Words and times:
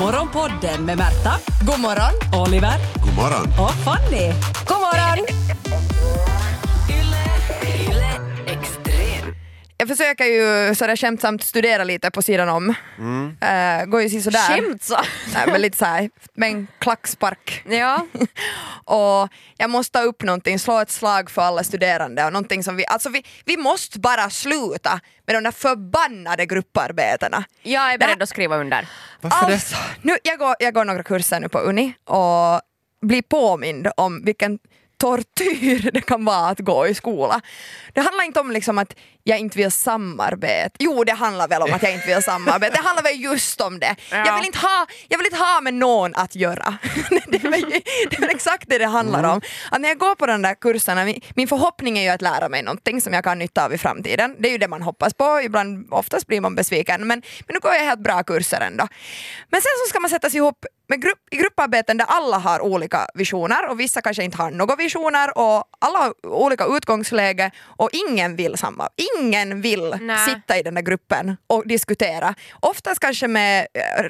Morgonpodden 0.00 0.84
med 0.84 0.98
Märta, 0.98 1.32
God 1.60 1.80
morgon. 1.80 2.42
Oliver 2.46 2.78
God 3.04 3.14
morgon. 3.14 3.46
och 3.58 3.70
Fanny. 3.70 4.32
God 4.68 4.78
morgon. 4.80 5.35
Jag 9.86 9.98
försöker 9.98 10.24
ju 10.24 10.74
sådär 10.74 10.96
skämtsamt 10.96 11.42
studera 11.42 11.84
lite 11.84 12.10
på 12.10 12.22
sidan 12.22 12.48
om. 12.48 12.74
Mm. 12.98 13.26
Uh, 13.26 13.86
går 13.86 14.02
ju 14.02 14.20
sådär. 14.20 14.38
Skämtsamt? 14.38 15.08
Nej, 15.34 15.46
men 15.46 15.60
lite 15.60 15.76
såhär, 15.76 16.10
med 16.34 16.48
en 16.48 16.66
klackspark. 16.78 17.62
Ja. 17.68 18.06
och 18.84 19.28
jag 19.56 19.70
måste 19.70 19.98
ta 19.98 20.04
upp 20.04 20.22
någonting, 20.22 20.58
slå 20.58 20.80
ett 20.80 20.90
slag 20.90 21.30
för 21.30 21.42
alla 21.42 21.64
studerande 21.64 22.24
och 22.24 22.32
någonting 22.32 22.64
som 22.64 22.76
vi, 22.76 22.86
alltså 22.86 23.08
vi, 23.08 23.24
vi 23.44 23.56
måste 23.56 23.98
bara 23.98 24.30
sluta 24.30 25.00
med 25.26 25.36
de 25.36 25.44
där 25.44 25.52
förbannade 25.52 26.46
grupparbetena. 26.46 27.44
Jag 27.62 27.92
är 27.92 27.98
beredd 27.98 28.22
att 28.22 28.28
skriva 28.28 28.56
under. 28.56 28.88
Varför 29.20 29.52
Alltså, 29.52 29.76
nu, 30.02 30.16
jag, 30.22 30.38
går, 30.38 30.54
jag 30.58 30.74
går 30.74 30.84
några 30.84 31.02
kurser 31.02 31.40
nu 31.40 31.48
på 31.48 31.58
Uni 31.58 31.94
och 32.04 32.60
blir 33.02 33.22
påmind 33.22 33.88
om 33.96 34.24
vilken 34.24 34.58
tortyr 34.98 35.90
det 35.94 36.00
kan 36.00 36.24
vara 36.24 36.48
att 36.48 36.60
gå 36.60 36.86
i 36.86 36.94
skola. 36.94 37.40
Det 37.92 38.00
handlar 38.00 38.24
inte 38.24 38.40
om 38.40 38.50
liksom 38.50 38.78
att 38.78 38.96
jag 39.28 39.38
inte 39.38 39.58
vill 39.58 39.70
samarbeta. 39.70 40.76
Jo, 40.78 41.04
det 41.04 41.12
handlar 41.12 41.48
väl 41.48 41.62
om 41.62 41.72
att 41.72 41.82
jag 41.82 41.92
inte 41.92 42.06
vill 42.06 42.22
samarbeta. 42.22 42.76
Det 42.76 42.82
handlar 42.82 43.02
väl 43.02 43.20
just 43.20 43.60
om 43.60 43.78
det. 43.78 43.96
Ja. 44.10 44.26
Jag, 44.26 44.36
vill 44.36 44.46
inte 44.46 44.58
ha, 44.58 44.86
jag 45.08 45.18
vill 45.18 45.26
inte 45.26 45.38
ha 45.38 45.60
med 45.60 45.74
någon 45.74 46.14
att 46.14 46.34
göra. 46.36 46.78
det, 47.26 47.44
är 47.44 47.50
väl, 47.50 47.70
det 48.10 48.16
är 48.16 48.20
väl 48.20 48.30
exakt 48.30 48.68
det 48.68 48.78
det 48.78 48.86
handlar 48.86 49.24
om. 49.24 49.40
Att 49.70 49.80
när 49.80 49.88
jag 49.88 49.98
går 49.98 50.14
på 50.14 50.26
de 50.26 50.42
där 50.42 50.54
kurserna, 50.54 51.04
min, 51.04 51.20
min 51.34 51.48
förhoppning 51.48 51.98
är 51.98 52.02
ju 52.02 52.08
att 52.08 52.22
lära 52.22 52.48
mig 52.48 52.62
någonting 52.62 53.00
som 53.00 53.12
jag 53.12 53.24
kan 53.24 53.38
nytta 53.38 53.64
av 53.64 53.74
i 53.74 53.78
framtiden. 53.78 54.36
Det 54.38 54.48
är 54.48 54.52
ju 54.52 54.58
det 54.58 54.68
man 54.68 54.82
hoppas 54.82 55.14
på, 55.14 55.40
ibland, 55.44 55.88
oftast 55.90 56.26
blir 56.26 56.40
man 56.40 56.54
besviken. 56.54 57.06
Men, 57.06 57.22
men 57.46 57.54
nu 57.54 57.58
går 57.60 57.72
jag 57.72 57.84
helt 57.84 58.00
bra 58.00 58.22
kurser 58.22 58.60
ändå. 58.60 58.88
Men 59.50 59.60
sen 59.60 59.72
så 59.84 59.88
ska 59.88 60.00
man 60.00 60.10
sättas 60.10 60.34
ihop 60.34 60.66
med 60.88 61.02
grupp, 61.02 61.18
i 61.30 61.36
grupparbeten 61.36 61.96
där 61.96 62.06
alla 62.08 62.38
har 62.38 62.60
olika 62.60 63.06
visioner 63.14 63.68
och 63.68 63.80
vissa 63.80 64.02
kanske 64.02 64.24
inte 64.24 64.36
har 64.36 64.50
några 64.50 64.76
visioner 64.76 65.38
och 65.38 65.64
alla 65.78 65.98
har 65.98 66.26
olika 66.26 66.64
utgångsläge 66.64 67.50
och 67.60 67.90
ingen 67.92 68.36
vill 68.36 68.56
samma. 68.56 68.88
Ingen 69.20 69.60
vill 69.60 69.94
Nej. 70.00 70.18
sitta 70.18 70.58
i 70.58 70.62
den 70.62 70.74
där 70.74 70.82
gruppen 70.82 71.36
och 71.46 71.68
diskutera. 71.68 72.34
Oftast 72.60 73.00
kanske 73.00 73.28
med 73.28 73.66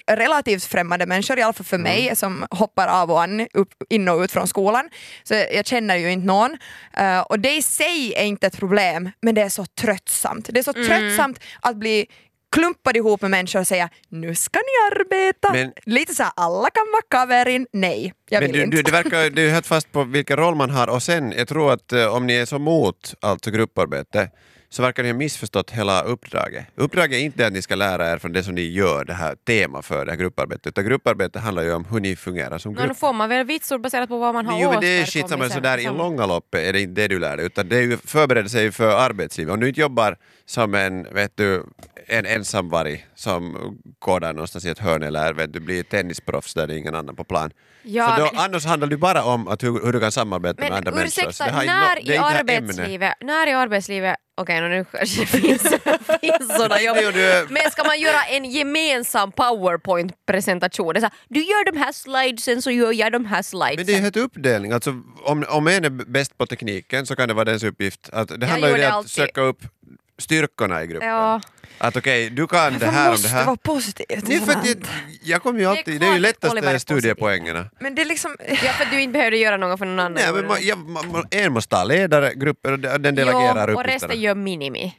eh, 0.08 0.14
relativt 0.16 0.64
främmande 0.64 1.06
människor, 1.06 1.38
i 1.38 1.42
alla 1.42 1.52
fall 1.52 1.66
för 1.66 1.78
mig 1.78 2.16
som 2.16 2.46
hoppar 2.50 2.88
av 2.88 3.10
och 3.10 3.22
an 3.22 3.40
upp, 3.54 3.68
in 3.88 4.08
och 4.08 4.20
ut 4.20 4.32
från 4.32 4.46
skolan. 4.48 4.90
Så 5.24 5.34
jag 5.34 5.66
känner 5.66 5.96
ju 5.96 6.10
inte 6.12 6.26
någon. 6.26 6.56
Eh, 6.96 7.20
och 7.20 7.40
det 7.40 7.56
i 7.56 7.62
sig 7.62 8.14
är 8.16 8.24
inte 8.24 8.46
ett 8.46 8.58
problem, 8.58 9.10
men 9.22 9.34
det 9.34 9.42
är 9.42 9.48
så 9.48 9.66
tröttsamt. 9.66 10.48
Det 10.52 10.58
är 10.58 10.62
så 10.64 10.72
tröttsamt 10.72 11.40
att 11.60 11.76
bli 11.76 12.06
klumpad 12.52 12.96
ihop 12.96 13.22
med 13.22 13.30
människor 13.30 13.60
och 13.60 13.66
säga 13.66 13.88
nu 14.08 14.34
ska 14.34 14.58
ni 14.58 14.96
arbeta. 14.96 15.52
Men- 15.52 15.72
Lite 15.84 16.14
så 16.14 16.22
här, 16.22 16.32
alla 16.36 16.70
kan 16.70 16.84
vara 16.92 17.02
kaverin. 17.10 17.66
Nej, 17.72 18.12
jag 18.28 18.40
Men 18.42 18.50
vill 18.52 18.60
du, 18.60 18.64
inte. 18.64 18.76
du, 18.76 18.82
det 18.82 18.90
verkar 18.92 19.30
du 19.30 19.46
är 19.46 19.52
helt 19.52 19.66
fast 19.66 19.92
på 19.92 20.04
vilken 20.04 20.36
roll 20.36 20.54
man 20.54 20.70
har 20.70 20.88
och 20.88 21.02
sen, 21.02 21.32
jag 21.32 21.48
tror 21.48 21.72
att 21.72 21.92
eh, 21.92 22.06
om 22.14 22.26
ni 22.26 22.34
är 22.34 22.44
så 22.46 22.58
mot 22.58 23.14
alltså 23.20 23.50
grupparbete 23.50 24.30
så 24.76 24.82
verkar 24.82 25.02
ni 25.02 25.08
ha 25.08 25.16
missförstått 25.16 25.70
hela 25.70 26.02
uppdraget. 26.02 26.66
Uppdraget 26.74 27.16
är 27.16 27.20
inte 27.20 27.46
att 27.46 27.52
ni 27.52 27.62
ska 27.62 27.74
lära 27.74 28.12
er 28.12 28.18
från 28.18 28.32
det 28.32 28.42
som 28.42 28.54
ni 28.54 28.60
gör, 28.62 29.04
det 29.04 29.12
här 29.12 29.34
tema 29.46 29.82
för 29.82 30.04
det 30.06 30.12
här 30.12 30.18
grupparbetet, 30.18 30.66
utan 30.66 30.84
grupparbete 30.84 31.38
handlar 31.38 31.62
ju 31.62 31.72
om 31.72 31.84
hur 31.84 32.00
ni 32.00 32.16
fungerar 32.16 32.58
som 32.58 32.72
Men 32.72 32.82
nu 32.82 32.88
grupp. 32.88 32.98
får 32.98 33.12
man 33.12 33.28
väl 33.28 33.46
vitsord 33.46 33.80
baserat 33.80 34.08
på 34.08 34.18
vad 34.18 34.34
man 34.34 34.46
har 34.46 34.62
Jo 34.62 34.70
men 34.70 34.80
det 34.80 34.86
är 35.00 35.04
skitsamma, 35.06 35.44
sen. 35.44 35.52
sådär 35.52 35.78
i 35.78 35.84
långa 35.84 36.26
loppet 36.26 36.60
är 36.68 36.72
det 36.72 36.80
inte 36.80 37.00
det 37.00 37.08
du 37.08 37.18
lär 37.18 37.36
dig, 37.36 37.46
utan 37.46 37.68
det 37.68 37.76
är 37.76 37.82
ju 37.82 37.96
förbereda 37.96 38.48
sig 38.48 38.72
för 38.72 38.90
arbetslivet. 38.90 39.52
Om 39.54 39.60
du 39.60 39.68
inte 39.68 39.80
jobbar 39.80 40.16
som 40.46 40.74
en, 40.74 41.14
vet 41.14 41.36
du, 41.36 41.64
en 42.06 42.26
ensamvarg 42.26 43.06
som 43.14 43.74
går 43.98 44.20
där 44.20 44.32
någonstans 44.32 44.64
i 44.64 44.68
ett 44.68 44.78
hörn 44.78 45.02
eller 45.02 45.32
vet 45.34 45.52
du, 45.52 45.60
blir 45.60 45.82
tennisproffs 45.82 46.54
där 46.54 46.66
det 46.66 46.74
är 46.74 46.78
ingen 46.78 46.94
annan 46.94 47.16
på 47.16 47.24
plan. 47.24 47.50
Ja, 47.82 48.08
så 48.16 48.22
då, 48.24 48.30
men- 48.32 48.40
annars 48.44 48.64
handlar 48.66 48.88
det 48.88 48.96
bara 48.96 49.24
om 49.24 49.48
att 49.48 49.62
hur, 49.62 49.84
hur 49.84 49.92
du 49.92 50.00
kan 50.00 50.12
samarbeta 50.12 50.62
med 50.62 50.72
andra 50.72 50.90
Men 50.90 50.98
människor. 50.98 51.22
Så 51.22 51.28
ursäkta, 51.28 51.56
när 51.56 52.10
i 52.10 52.16
arbetslivet, 52.16 53.12
när 53.20 53.46
i 53.48 53.52
arbetslivet 53.52 54.16
Okej, 54.38 54.60
nu 54.60 54.84
kanske 54.92 55.20
det 55.20 55.26
finns, 55.26 55.62
finns 56.20 56.56
sådana 56.56 56.80
jobb. 56.80 56.96
Men 57.48 57.70
ska 57.70 57.84
man 57.84 58.00
göra 58.00 58.22
en 58.24 58.44
gemensam 58.44 59.32
powerpoint-presentation? 59.32 60.94
Det 60.94 60.98
är 60.98 61.00
så 61.00 61.06
här, 61.06 61.14
Du 61.28 61.40
gör 61.40 61.72
de 61.72 61.78
här 61.78 61.92
slidesen 61.92 62.62
så 62.62 62.70
gör 62.70 62.92
jag 62.92 63.12
de 63.12 63.24
här 63.24 63.42
slidesen. 63.42 63.76
Men 63.76 63.86
det 63.86 63.92
är 63.92 63.96
ju 63.96 64.02
helt 64.02 64.16
uppdelning. 64.16 64.72
Alltså, 64.72 64.90
om, 65.24 65.44
om 65.48 65.66
en 65.66 65.84
är 65.84 65.90
bäst 65.90 66.38
på 66.38 66.46
tekniken 66.46 67.06
så 67.06 67.16
kan 67.16 67.28
det 67.28 67.34
vara 67.34 67.44
dens 67.44 67.64
uppgift. 67.64 68.10
Att 68.12 68.40
det 68.40 68.46
handlar 68.46 68.68
ju 68.68 68.86
om 68.86 68.92
att 69.00 69.08
söka 69.10 69.40
upp 69.40 69.62
styrkorna 70.18 70.82
i 70.82 70.86
gruppen. 70.86 71.08
Ja. 71.08 71.40
Att 71.78 71.96
okej, 71.96 72.30
du 72.30 72.46
kan 72.46 72.78
det 72.78 72.86
här 72.86 73.04
om 73.06 73.10
måste 73.12 73.28
det 73.28 73.34
här. 73.34 73.44
vara 73.46 73.56
positivt? 73.56 74.28
Nej, 74.28 74.40
för 74.40 74.52
jag, 74.52 74.76
jag 75.22 75.42
kommer 75.42 75.60
ju 75.60 75.66
alltid, 75.66 75.84
det 76.00 76.06
är 76.06 76.08
ju 76.08 76.12
Oliver 76.12 76.16
är 76.16 76.20
lättaste 76.20 76.56
positiv. 76.62 76.78
studiepoängerna. 76.78 77.70
Men 77.80 77.94
det 77.94 78.02
är 78.02 78.06
liksom... 78.06 78.36
Ja, 78.48 78.72
för 78.72 78.84
du 78.84 79.00
inte 79.00 79.12
behövde 79.12 79.36
göra 79.36 79.56
något 79.56 79.78
för 79.78 79.86
någon 79.86 79.98
annan. 80.00 80.12
Nej, 80.12 80.32
men 80.32 80.46
man, 80.46 80.58
jag, 80.60 80.78
man, 80.78 81.12
man- 81.12 81.26
en 81.30 81.52
måste 81.52 81.76
ha 81.76 81.84
ledargrupper 81.84 82.72
och 82.72 82.78
den 82.78 83.14
delegerar 83.14 83.68
jo, 83.68 83.74
och 83.74 83.80
uppgifterna. 83.80 83.82
resten 83.82 84.20
gör 84.20 84.34
minimi. 84.34 84.94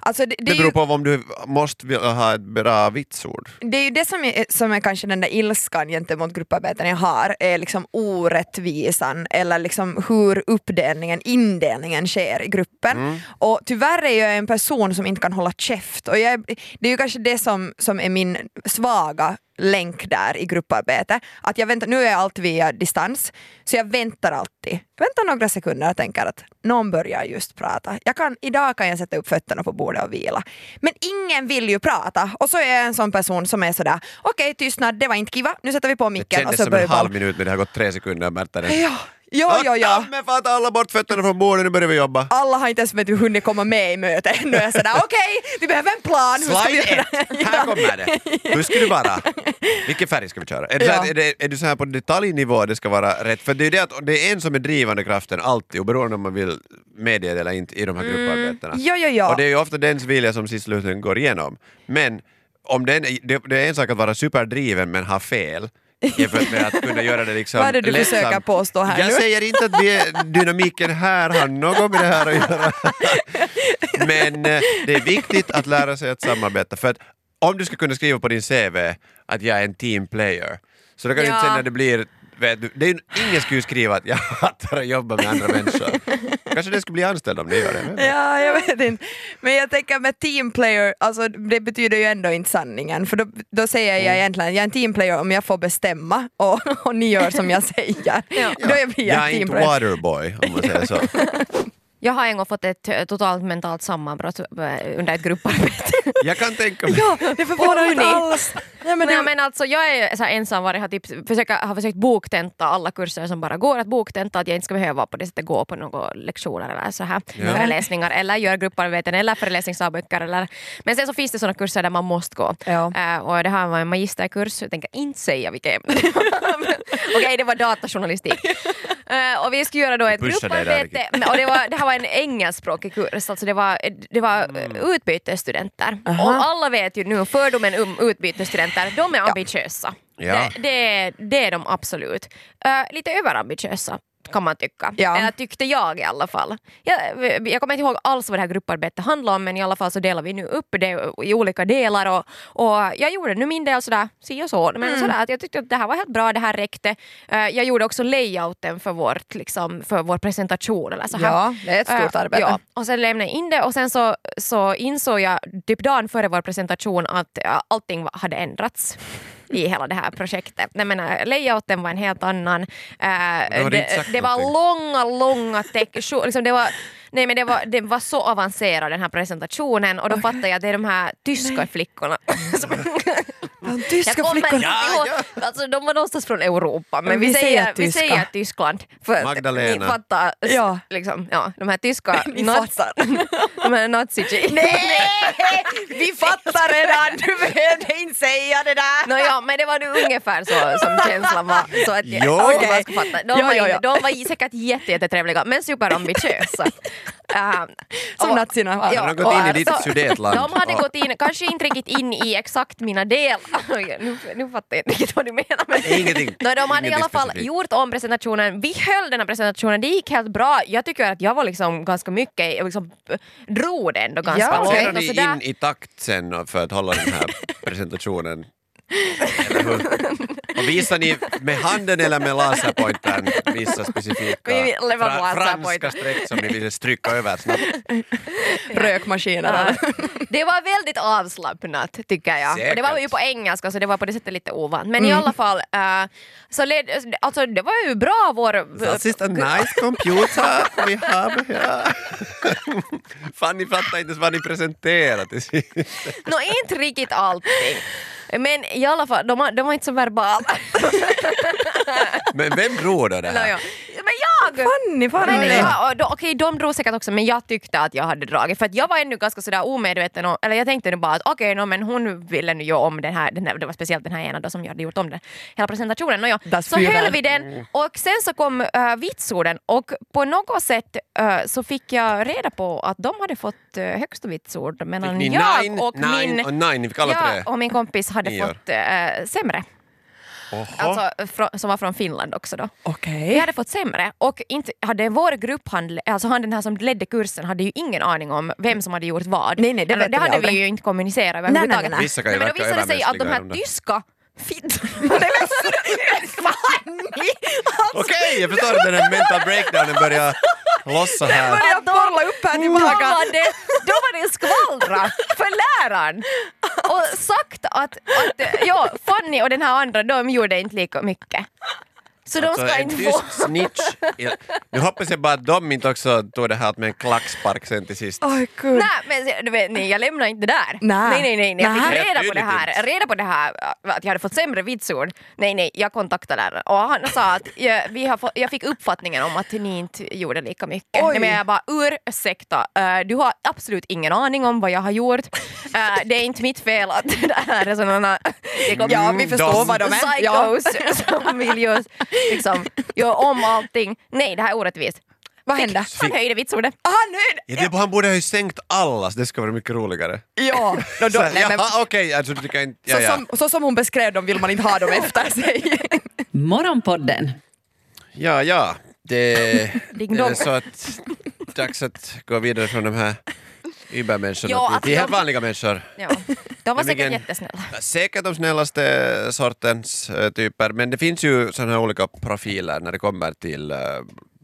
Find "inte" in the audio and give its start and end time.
15.06-15.20, 35.14-35.32, 42.68-42.80, 57.52-57.74, 69.42-69.64, 81.26-81.36, 88.80-89.04, 92.30-92.50, 99.40-99.54, 107.92-108.06, 114.54-114.64, 124.92-125.20, 147.74-147.82, 173.64-173.70, 184.56-185.10, 198.02-198.14, 203.68-203.70, 211.46-211.64, 214.78-214.90, 253.98-254.10, 256.62-256.74, 259.72-259.84, 294.48-294.72, 300.66-300.82, 320.60-320.76, 322.82-322.96, 325.72-325.88, 330.26-330.46, 339.78-340.16, 346.22-346.42, 362.60-362.78, 364.50-364.62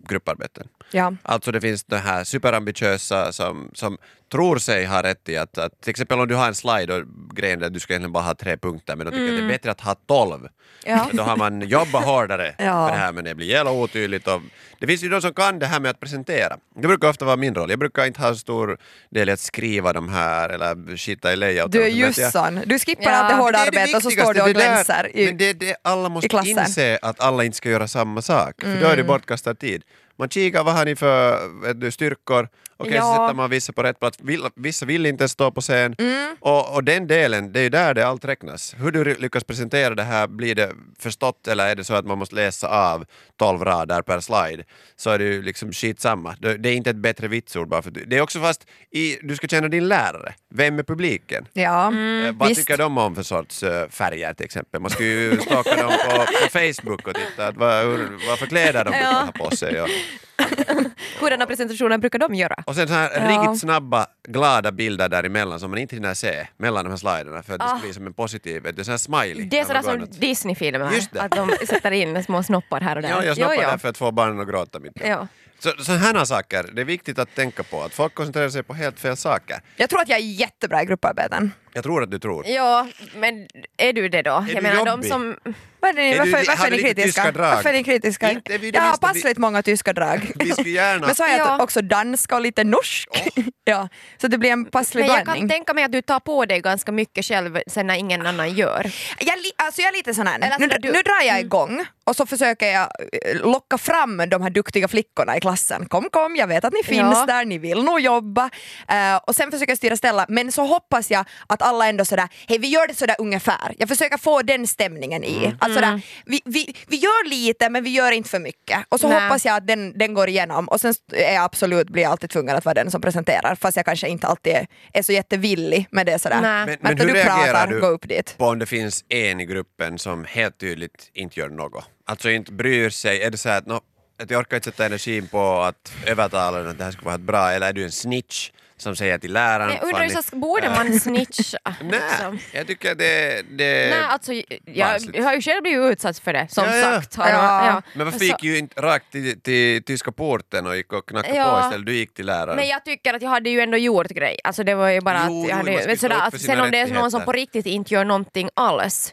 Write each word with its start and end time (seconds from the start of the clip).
grupparbeten. 0.09 0.69
Ja. 0.91 1.13
Alltså 1.23 1.53
det 1.53 1.61
finns 1.61 1.85
de 1.85 1.97
här 1.97 2.25
superambitiösa 2.25 3.33
som, 3.33 3.71
som 3.75 3.99
tror 4.33 4.59
sig 4.59 4.85
ha 4.85 5.03
rätt 5.03 5.29
i 5.29 5.37
att, 5.37 5.59
att 5.59 5.81
till 5.81 5.91
exempel 5.91 6.21
om 6.21 6.29
du 6.29 6.35
har 6.35 6.47
en 6.49 6.55
slide 6.55 6.95
och 6.95 7.03
grejen 7.37 7.63
är 7.63 7.67
att 7.67 7.75
du 7.75 7.81
ska 7.81 7.93
egentligen 7.93 8.13
bara 8.13 8.25
ha 8.25 8.35
tre 8.35 8.57
punkter 8.57 8.97
men 8.97 9.07
de 9.07 9.13
tycker 9.13 9.29
att 9.33 9.39
det 9.39 9.45
är 9.45 9.49
bättre 9.49 9.71
att 9.71 9.81
ha 9.81 9.95
tolv. 9.95 10.49
Ja. 10.85 11.07
Då 11.13 11.23
har 11.23 11.37
man 11.37 11.61
jobbat 11.61 12.05
hårdare 12.05 12.55
Ja. 12.59 12.87
för 12.89 12.95
det 12.95 12.99
här 13.01 13.13
men 13.13 13.25
det 13.25 13.35
blir 13.35 13.47
jävla 13.47 13.71
otydligt. 13.71 14.29
Och 14.29 14.41
det 14.81 14.87
finns 14.87 15.03
ju 15.05 15.09
de 15.09 15.21
som 15.23 15.35
kan 15.35 15.59
det 15.59 15.67
här 15.67 15.81
med 15.81 15.91
att 15.91 16.01
presentera. 16.01 16.57
Det 16.75 16.89
brukar 16.89 17.09
ofta 17.09 17.25
vara 17.25 17.37
min 17.37 17.55
roll. 17.55 17.71
Jag 17.71 17.79
brukar 17.79 18.07
inte 18.07 18.21
ha 18.21 18.29
så 18.29 18.39
stor 18.39 18.79
del 19.11 19.29
i 19.29 19.33
att 19.33 19.41
skriva 19.41 19.93
de 19.93 20.09
här 20.09 20.49
eller 20.49 20.97
skita 20.97 21.33
i 21.33 21.37
layout. 21.37 21.73
Du 21.73 21.79
är 21.83 21.91
Men 21.91 21.99
jag- 21.99 22.09
Jussan. 22.09 22.61
Du 22.67 22.79
skippar 22.79 23.03
Ja. 23.03 23.11
allt 23.11 23.29
det 23.29 23.35
hårda 23.43 23.59
arbetet 23.59 23.95
och 23.95 24.03
så 24.03 24.11
står 24.11 24.35
du 24.35 24.41
och 24.41 24.47
där- 24.47 24.55
glänser. 24.55 25.11
I, 25.17 25.27
Men 25.27 25.37
det 25.37 25.45
är 25.51 25.55
det 25.55 25.77
alla 25.83 26.09
måste 26.09 26.37
inse 26.47 26.99
att 27.03 27.21
alla 27.21 27.45
inte 27.45 27.57
ska 27.57 27.69
göra 27.71 27.89
samma 27.89 28.23
sak, 28.23 28.55
för 28.63 28.81
då 28.81 28.87
är 28.87 28.97
det 28.97 29.05
bortkastad 29.05 29.55
tid. 29.55 29.83
Man 30.19 30.29
kikar 30.29 30.65
vad 30.65 30.75
har 30.75 30.85
ni 30.85 30.97
för 30.97 31.39
du, 31.75 31.91
styrkor, 31.91 32.49
okej 32.77 32.95
Ja. 32.95 33.03
så 33.03 33.13
sätter 33.23 33.35
man 33.35 33.51
vissa 33.51 33.73
på 33.73 33.83
rätt 33.83 34.01
plats. 34.01 34.19
Vissa 34.55 34.87
vill 34.87 35.07
inte 35.07 35.29
stå 35.29 35.51
på 35.51 35.61
scen. 35.61 35.95
Mm. 35.99 36.37
Och, 36.41 36.75
och 36.75 36.85
den 36.85 37.07
delen, 37.07 37.53
det 37.53 37.61
är 37.61 37.63
ju 37.63 37.69
där 37.69 37.95
det 37.95 38.07
allt 38.07 38.25
räknas. 38.25 38.75
Hur 38.79 38.91
du 38.93 39.05
lyckas 39.15 39.45
presentera 39.45 39.95
det 39.95 40.03
här, 40.03 40.27
blir 40.27 40.55
det 40.55 40.71
förstått 40.99 41.49
eller 41.49 41.67
är 41.69 41.75
det 41.75 41.85
så 41.85 41.95
att 41.95 42.07
man 42.07 42.19
måste 42.19 42.35
läsa 42.35 42.69
av 42.69 43.05
12 43.39 43.65
rader 43.65 44.03
per 44.03 44.21
slide 44.21 44.65
så 44.97 45.11
är 45.11 45.19
det 45.19 45.25
ju 45.25 45.43
liksom 45.43 45.73
skitsamma. 45.73 46.35
Det, 46.41 46.69
är 46.69 46.73
inte 46.75 46.91
ett 46.91 46.97
bättre 46.97 47.29
vitsord 47.29 47.69
bara 47.69 47.83
för 47.83 47.91
Det 47.91 48.17
är 48.17 48.21
också 48.21 48.41
fast 48.41 48.67
i, 48.91 49.17
du 49.23 49.37
ska 49.37 49.47
känna 49.49 49.69
din 49.69 49.89
lärare. 49.89 50.35
Vem 50.55 50.79
är 50.79 50.83
publiken? 50.83 51.47
Ja, 51.53 51.87
Eh, 51.87 52.33
vad 52.35 52.49
visst. 52.49 52.61
tycker 52.61 52.77
de 52.79 52.99
om 52.99 53.15
för 53.15 53.23
sorts 53.23 53.63
eh, 53.63 53.89
färger 53.89 54.35
till 54.35 54.45
exempel? 54.45 54.81
Man 54.81 54.91
ska 54.91 55.05
ju 55.05 55.39
stalka 55.41 55.77
dem 55.77 55.93
på, 56.09 56.17
på 56.17 56.49
Facebook 56.53 57.09
och 57.09 57.15
titta 57.15 57.47
att 57.47 57.57
vad, 57.57 57.85
hur, 57.85 58.19
vad 58.29 58.39
för 58.39 58.47
kläder 58.47 58.85
de 58.85 58.91
brukar 58.91 59.07
Ja. 59.13 59.31
ha 59.37 59.49
på 59.49 59.57
sig. 59.57 59.81
Och, 59.83 59.89
Hurdana 61.21 61.47
presentationer 61.47 61.99
brukar 61.99 62.19
de 62.19 62.35
göra? 62.35 62.63
och 62.67 62.75
sen 62.75 62.89
så 62.89 62.95
här 62.95 63.11
Ja. 63.15 63.29
riktigt 63.43 63.61
snabba, 63.61 64.07
glada 64.29 64.73
bilder 64.73 65.09
däremellan 65.09 65.61
som 65.61 65.71
man 65.71 65.79
inte 65.79 65.97
hinner 65.97 66.15
se 66.15 66.47
mellan 66.57 66.85
de 66.85 66.91
här 66.91 66.97
sliderna 66.97 67.43
för 67.43 67.55
att 67.55 67.61
det 67.61 67.67
ska 67.67 67.77
Ah. 67.77 67.81
bli 67.81 67.93
som 67.93 68.07
en 68.07 68.13
positiv, 68.15 68.63
vet 68.63 68.77
du, 68.77 68.85
så 68.85 68.91
här 68.91 68.99
smiley. 68.99 69.45
Det 69.49 69.59
är 69.59 69.65
sådär 69.65 69.83
som. 69.83 70.07
Disney-filmer, 70.21 70.93
Just 70.93 71.13
det. 71.13 71.23
att 71.23 71.31
de 71.31 71.51
sätter 71.67 71.91
in 71.91 72.25
små 72.25 72.43
snoppar 72.43 72.81
här 72.81 72.97
och 72.97 73.03
där. 73.03 73.09
Ja, 73.09 73.25
jag 73.25 73.37
snappar 73.37 73.55
Jo, 73.55 73.61
jo. 73.63 73.71
där 73.71 73.79
för 73.79 73.89
att 73.89 73.97
få 73.99 74.11
barnen 74.11 74.41
att 74.41 74.49
gråta 74.49 74.79
mitt. 74.79 74.93
Ja. 75.05 75.27
Så, 75.59 75.73
så 75.85 75.93
här 75.93 76.25
saker, 76.25 76.63
det 76.73 76.81
är 76.81 76.85
viktigt 76.85 77.19
att 77.19 77.35
tänka 77.35 77.63
på 77.63 77.83
att 77.83 77.95
folk 77.95 78.15
koncentrerar 78.15 78.49
sig 78.49 78.63
på 78.63 78.75
helt 78.75 79.01
fel 79.01 79.17
saker. 79.17 79.61
Jag 79.77 79.91
tror 79.91 80.01
att 80.01 80.09
jag 80.09 80.19
är 80.19 80.23
jättebra 80.23 80.83
i 80.83 80.87
grupparbeten. 80.87 81.53
Jag 81.73 81.83
tror 81.85 82.03
att 82.03 82.11
du 82.11 82.19
tror. 82.19 82.47
Ja, 82.47 82.87
men 83.15 83.47
är 83.77 83.93
du 83.93 84.09
det 84.09 84.23
då? 84.23 84.45
du 84.49 84.53
jag 84.53 84.63
menar 84.63 84.85
de 84.85 84.91
jobbig? 84.91 85.11
som... 85.11 85.37
Vad 85.81 85.91
är 85.91 85.95
ni, 85.95 86.11
Är 86.11 86.19
varför, 86.19 86.39
du- 86.39 86.45
varför 86.47 86.67
är 86.67 86.71
du 86.71 86.77
ni 86.77 86.83
kritiska? 86.83 87.33
Varför 87.33 87.69
är 87.69 87.73
ni 87.73 87.85
kritiska? 87.85 88.31
Inte 88.31 88.55
är 88.55 88.75
jag 88.75 88.81
har 88.83 88.89
minsta 88.89 89.07
vi- 89.07 89.13
passligt 89.13 89.39
många 89.39 89.63
tyska 89.63 89.93
drag. 89.93 90.33
Vi 90.39 90.51
skulle 90.51 90.71
gärna... 90.71 91.07
Men 91.07 91.15
så 91.15 91.23
har 91.23 91.31
jag 91.31 91.39
Ja. 91.41 91.63
också 91.63 91.83
danska 91.83 92.35
och 92.35 92.41
lite 92.41 92.65
norsk. 92.65 93.09
ja, 93.65 93.89
så 94.21 94.29
det 94.29 94.39
blir 94.39 94.51
en 94.51 94.65
passlig 94.65 95.01
Men 95.01 95.09
jag 95.09 95.17
kan 95.17 95.25
blandning. 95.25 95.49
tänka 95.49 95.75
mig 95.75 95.85
att 95.85 95.93
du 95.93 96.03
tar 96.03 96.21
på 96.21 96.45
dig 96.45 96.61
ganska 96.61 96.93
mycket 96.93 97.25
själv 97.25 97.59
sen 97.67 97.87
när 97.87 97.95
ingen 97.95 98.27
annan 98.27 98.55
gör. 98.55 98.91
Jag, 99.19 99.39
li- 99.39 99.53
alltså 99.57 99.81
jag 99.83 99.89
är 99.89 99.93
lite 99.97 100.15
sån 100.15 100.27
här, 100.27 100.59
nu, 100.59 100.69
du- 100.69 100.93
nu 100.93 101.03
drar 101.03 101.23
jag 101.27 101.41
igång 101.41 101.85
och 102.07 102.17
så 102.17 102.27
försöker 102.27 102.67
jag 102.67 102.89
eh, 103.13 103.37
locka 103.41 103.79
fram 103.79 104.23
de 104.31 104.43
här 104.43 104.51
duktiga 104.51 104.89
flickorna 104.89 105.37
i 105.37 105.41
klassen. 105.41 105.89
Kom, 105.89 106.09
kom, 106.11 106.37
jag 106.37 106.47
vet 106.47 106.65
att 106.65 106.73
ni 106.73 106.83
finns 106.83 107.15
Ja. 107.17 107.27
där, 107.27 107.45
ni 107.45 107.59
vill 107.59 107.83
nog 107.83 108.01
jobba. 108.01 108.51
Eh, 108.89 109.17
och 109.17 109.37
sen 109.37 109.51
försöker 109.51 109.71
jag 109.71 109.79
styra 109.79 109.97
ställa, 109.97 110.27
men 110.29 110.53
så 110.53 110.67
hoppas 110.67 111.11
jag 111.11 111.25
att 111.47 111.63
alla 111.63 111.89
ändå 111.89 112.05
sådär, 112.05 112.29
hej 112.49 112.59
vi 112.59 112.69
gör 112.69 112.89
det 112.89 112.95
sådär 112.95 113.17
ungefär. 113.19 113.75
Jag 113.79 113.89
försöker 113.89 114.19
få 114.19 114.43
den 114.43 114.67
stämningen 114.67 115.25
i. 115.25 115.37
Mm. 115.45 115.57
Alltså 115.61 115.75
sådär, 115.81 116.01
vi, 116.27 116.41
vi, 116.45 116.77
vi 116.89 116.97
gör 116.97 117.29
lite 117.29 117.71
men 117.71 117.85
vi 117.85 117.91
gör 117.91 118.13
inte 118.13 118.29
för 118.31 118.39
mycket. 118.39 118.79
Och 118.89 119.01
så 119.01 119.09
Nej. 119.09 119.21
hoppas 119.23 119.45
jag 119.45 119.57
att 119.57 119.67
den, 119.67 119.99
den 119.99 120.15
går 120.15 120.29
igenom 120.29 120.69
och 120.69 120.81
sen 120.81 120.95
är 121.13 121.35
jag 121.35 121.45
absolut, 121.45 121.91
blir 121.91 122.03
jag 122.03 122.11
alltid 122.13 122.31
tvungen 122.31 122.57
att 122.57 122.65
vara 122.65 122.75
den 122.75 122.91
som 122.91 123.01
presenterar 123.01 123.55
fast 123.61 123.77
jag 123.77 123.85
kanske 123.87 124.09
inte 124.09 124.27
alltid 124.27 124.53
är, 124.53 124.67
är 124.93 125.03
så 125.03 125.13
jättevillig 125.13 125.87
med 125.91 126.07
det 126.07 126.19
sådär. 126.19 126.41
Men, 126.41 126.77
men 126.81 126.99
hur 126.99 127.07
du 127.07 127.13
reagerar 127.15 127.53
pratar, 127.53 127.67
du 127.67 127.81
gå 127.81 127.87
upp 127.87 128.09
dit. 128.09 128.35
på 128.39 128.45
om 128.47 128.59
det 128.59 128.67
finns 128.67 129.05
en 129.09 129.41
i 129.41 129.47
gruppen 129.47 129.99
som 129.99 130.25
helt 130.25 130.59
tydligt 130.59 131.11
inte 131.15 131.41
gör 131.41 131.49
något? 131.49 131.85
Alltså 132.09 132.31
inte 132.31 132.53
bryr 132.53 132.91
sig. 132.91 133.23
Är 133.23 133.31
det 133.31 133.39
så 133.39 133.49
här 133.49 133.59
att, 133.59 133.67
nå, 133.67 133.81
att 134.23 134.31
jag 134.31 134.41
orkar 134.41 134.57
inte 134.57 134.71
sätta 134.71 134.87
energin 134.87 135.29
på 135.29 135.61
att 135.63 135.93
övertala 136.07 136.59
den 136.59 136.69
att 136.69 136.79
det 136.79 136.85
här 136.85 136.91
ska 136.91 137.03
vara 137.05 137.15
ett 137.15 137.21
bra, 137.21 137.51
eller 137.51 137.69
är 137.69 137.73
du 137.73 137.85
en 137.85 137.93
snitch 137.93 138.51
som 138.79 138.97
säger 138.97 139.19
till 139.19 139.33
läraren 139.33 139.71
Jag 139.75 139.83
undrar 139.85 140.09
"Fanny, 140.09 140.23
så 140.23 140.37
borde 140.37 140.71
man 140.71 141.01
snitcha? 141.01 141.59
Nej, 141.83 142.01
liksom? 142.11 142.39
jag 142.53 142.67
tycker 142.67 142.95
det... 142.95 143.43
det 143.51 143.91
Nej, 143.91 143.93
alltså, 144.09 144.33
jag, 144.65 145.01
jag 145.15 145.25
har 145.25 145.35
ju 145.35 145.41
själv 145.43 145.63
blivit 145.63 145.93
utsatt 145.93 146.19
för 146.19 146.33
det, 146.33 146.47
som 146.51 146.65
Ja, 146.65 146.77
ja. 146.77 146.83
sagt. 146.83 147.15
Ja. 147.19 147.29
ja. 147.67 147.83
men 147.95 148.05
varför 148.05 148.19
Så- 148.19 148.25
gick 148.25 148.43
ju 148.43 148.59
inte 148.59 148.81
rakt 148.83 149.13
till, 149.13 149.41
till 149.41 149.83
tyska 149.83 150.13
porten 150.13 150.67
och 150.67 150.77
gick 150.77 150.93
och 150.93 151.09
knackade 151.09 151.37
Ja. 151.39 151.59
på 151.61 151.67
istället? 151.67 151.87
Du 151.87 151.95
gick 151.95 152.15
till 152.15 152.27
läraren. 152.27 152.57
Men 152.57 152.69
jag 152.69 152.85
tycker 152.85 153.15
att 153.15 153.23
jag 153.23 153.31
hade 153.31 153.51
ju 153.51 153.61
ändå 153.61 153.77
gjort 153.79 154.07
grej. 154.09 154.39
Alltså 154.45 154.65
det 154.65 154.75
var 154.75 154.89
ju 154.89 155.01
bara 155.01 155.25
Jo, 155.29 155.41
att 155.43 155.45
jo, 155.45 155.49
jag 155.49 155.57
hade, 155.57 155.83
stå 155.83 155.97
sådär, 155.97 156.21
att 156.23 156.41
sen 156.41 156.61
om 156.61 156.71
det 156.71 156.79
är 156.79 156.87
någon 156.87 157.11
som 157.11 157.25
på 157.25 157.33
riktigt 157.33 157.67
inte 157.67 157.95
gör 157.95 158.05
någonting 158.05 158.49
alls. 158.55 159.13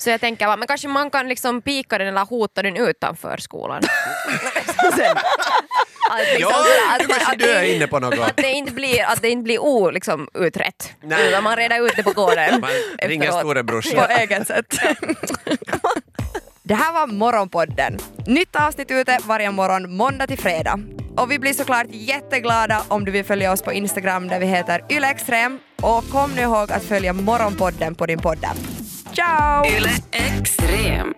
Så 0.00 0.10
jag 0.10 0.20
tänker, 0.20 0.56
men 0.56 0.66
kanske 0.68 0.88
man 0.88 1.10
kan 1.10 1.28
liksom 1.28 1.62
pika 1.62 1.98
den 1.98 2.08
eller 2.08 2.24
hota 2.24 2.62
den 2.62 2.76
utanför 2.76 3.36
skolan. 3.36 3.82
Sen- 4.96 5.16
att 6.10 6.20
liksom 6.34 6.40
Ja, 6.40 6.94
att 7.32 7.38
du 7.38 7.46
det- 7.46 7.52
är 7.54 7.62
inne 7.76 7.86
på 7.86 7.98
något. 7.98 8.18
Att 8.18 8.36
det 8.36 8.50
inte 8.52 8.72
blir, 8.72 9.04
att 9.04 9.22
det 9.22 9.28
inte 9.30 9.42
blir 9.42 9.58
o, 9.58 9.90
liksom, 9.90 10.28
utrett. 10.34 10.92
Nej. 11.02 11.28
Utan 11.28 11.42
man 11.44 11.56
reder 11.56 11.86
ut 11.86 11.92
det 11.96 12.02
på 12.02 12.12
gården. 12.12 12.60
Man 12.60 12.70
ringer 12.98 13.30
storebrorsan. 13.32 13.94
på 14.06 14.12
eget 14.12 14.46
sätt. 14.46 14.66
Det 16.62 16.74
här 16.74 16.92
var 16.92 17.06
Morgonpodden. 17.06 17.98
Nytt 18.26 18.56
avsnitt 18.56 18.90
ute 18.90 19.18
varje 19.24 19.50
morgon 19.50 19.96
måndag 19.96 20.26
till 20.26 20.38
fredag. 20.38 20.80
Och 21.16 21.30
vi 21.30 21.38
blir 21.38 21.52
såklart 21.52 21.86
jätteglada 21.90 22.82
om 22.88 23.04
du 23.04 23.10
vill 23.12 23.24
följa 23.24 23.52
oss 23.52 23.62
på 23.62 23.72
Instagram 23.72 24.28
där 24.28 24.38
vi 24.40 24.46
heter 24.46 24.84
ylextrem. 24.90 25.58
Och 25.82 26.10
kom 26.10 26.32
nu 26.34 26.42
ihåg 26.42 26.72
att 26.72 26.82
följa 26.84 27.12
Morgonpodden 27.12 27.94
på 27.94 28.06
din 28.06 28.18
podd. 28.18 28.46
Ciao! 29.12 29.64
Yle 29.64 29.90
Extrem. 30.12 31.14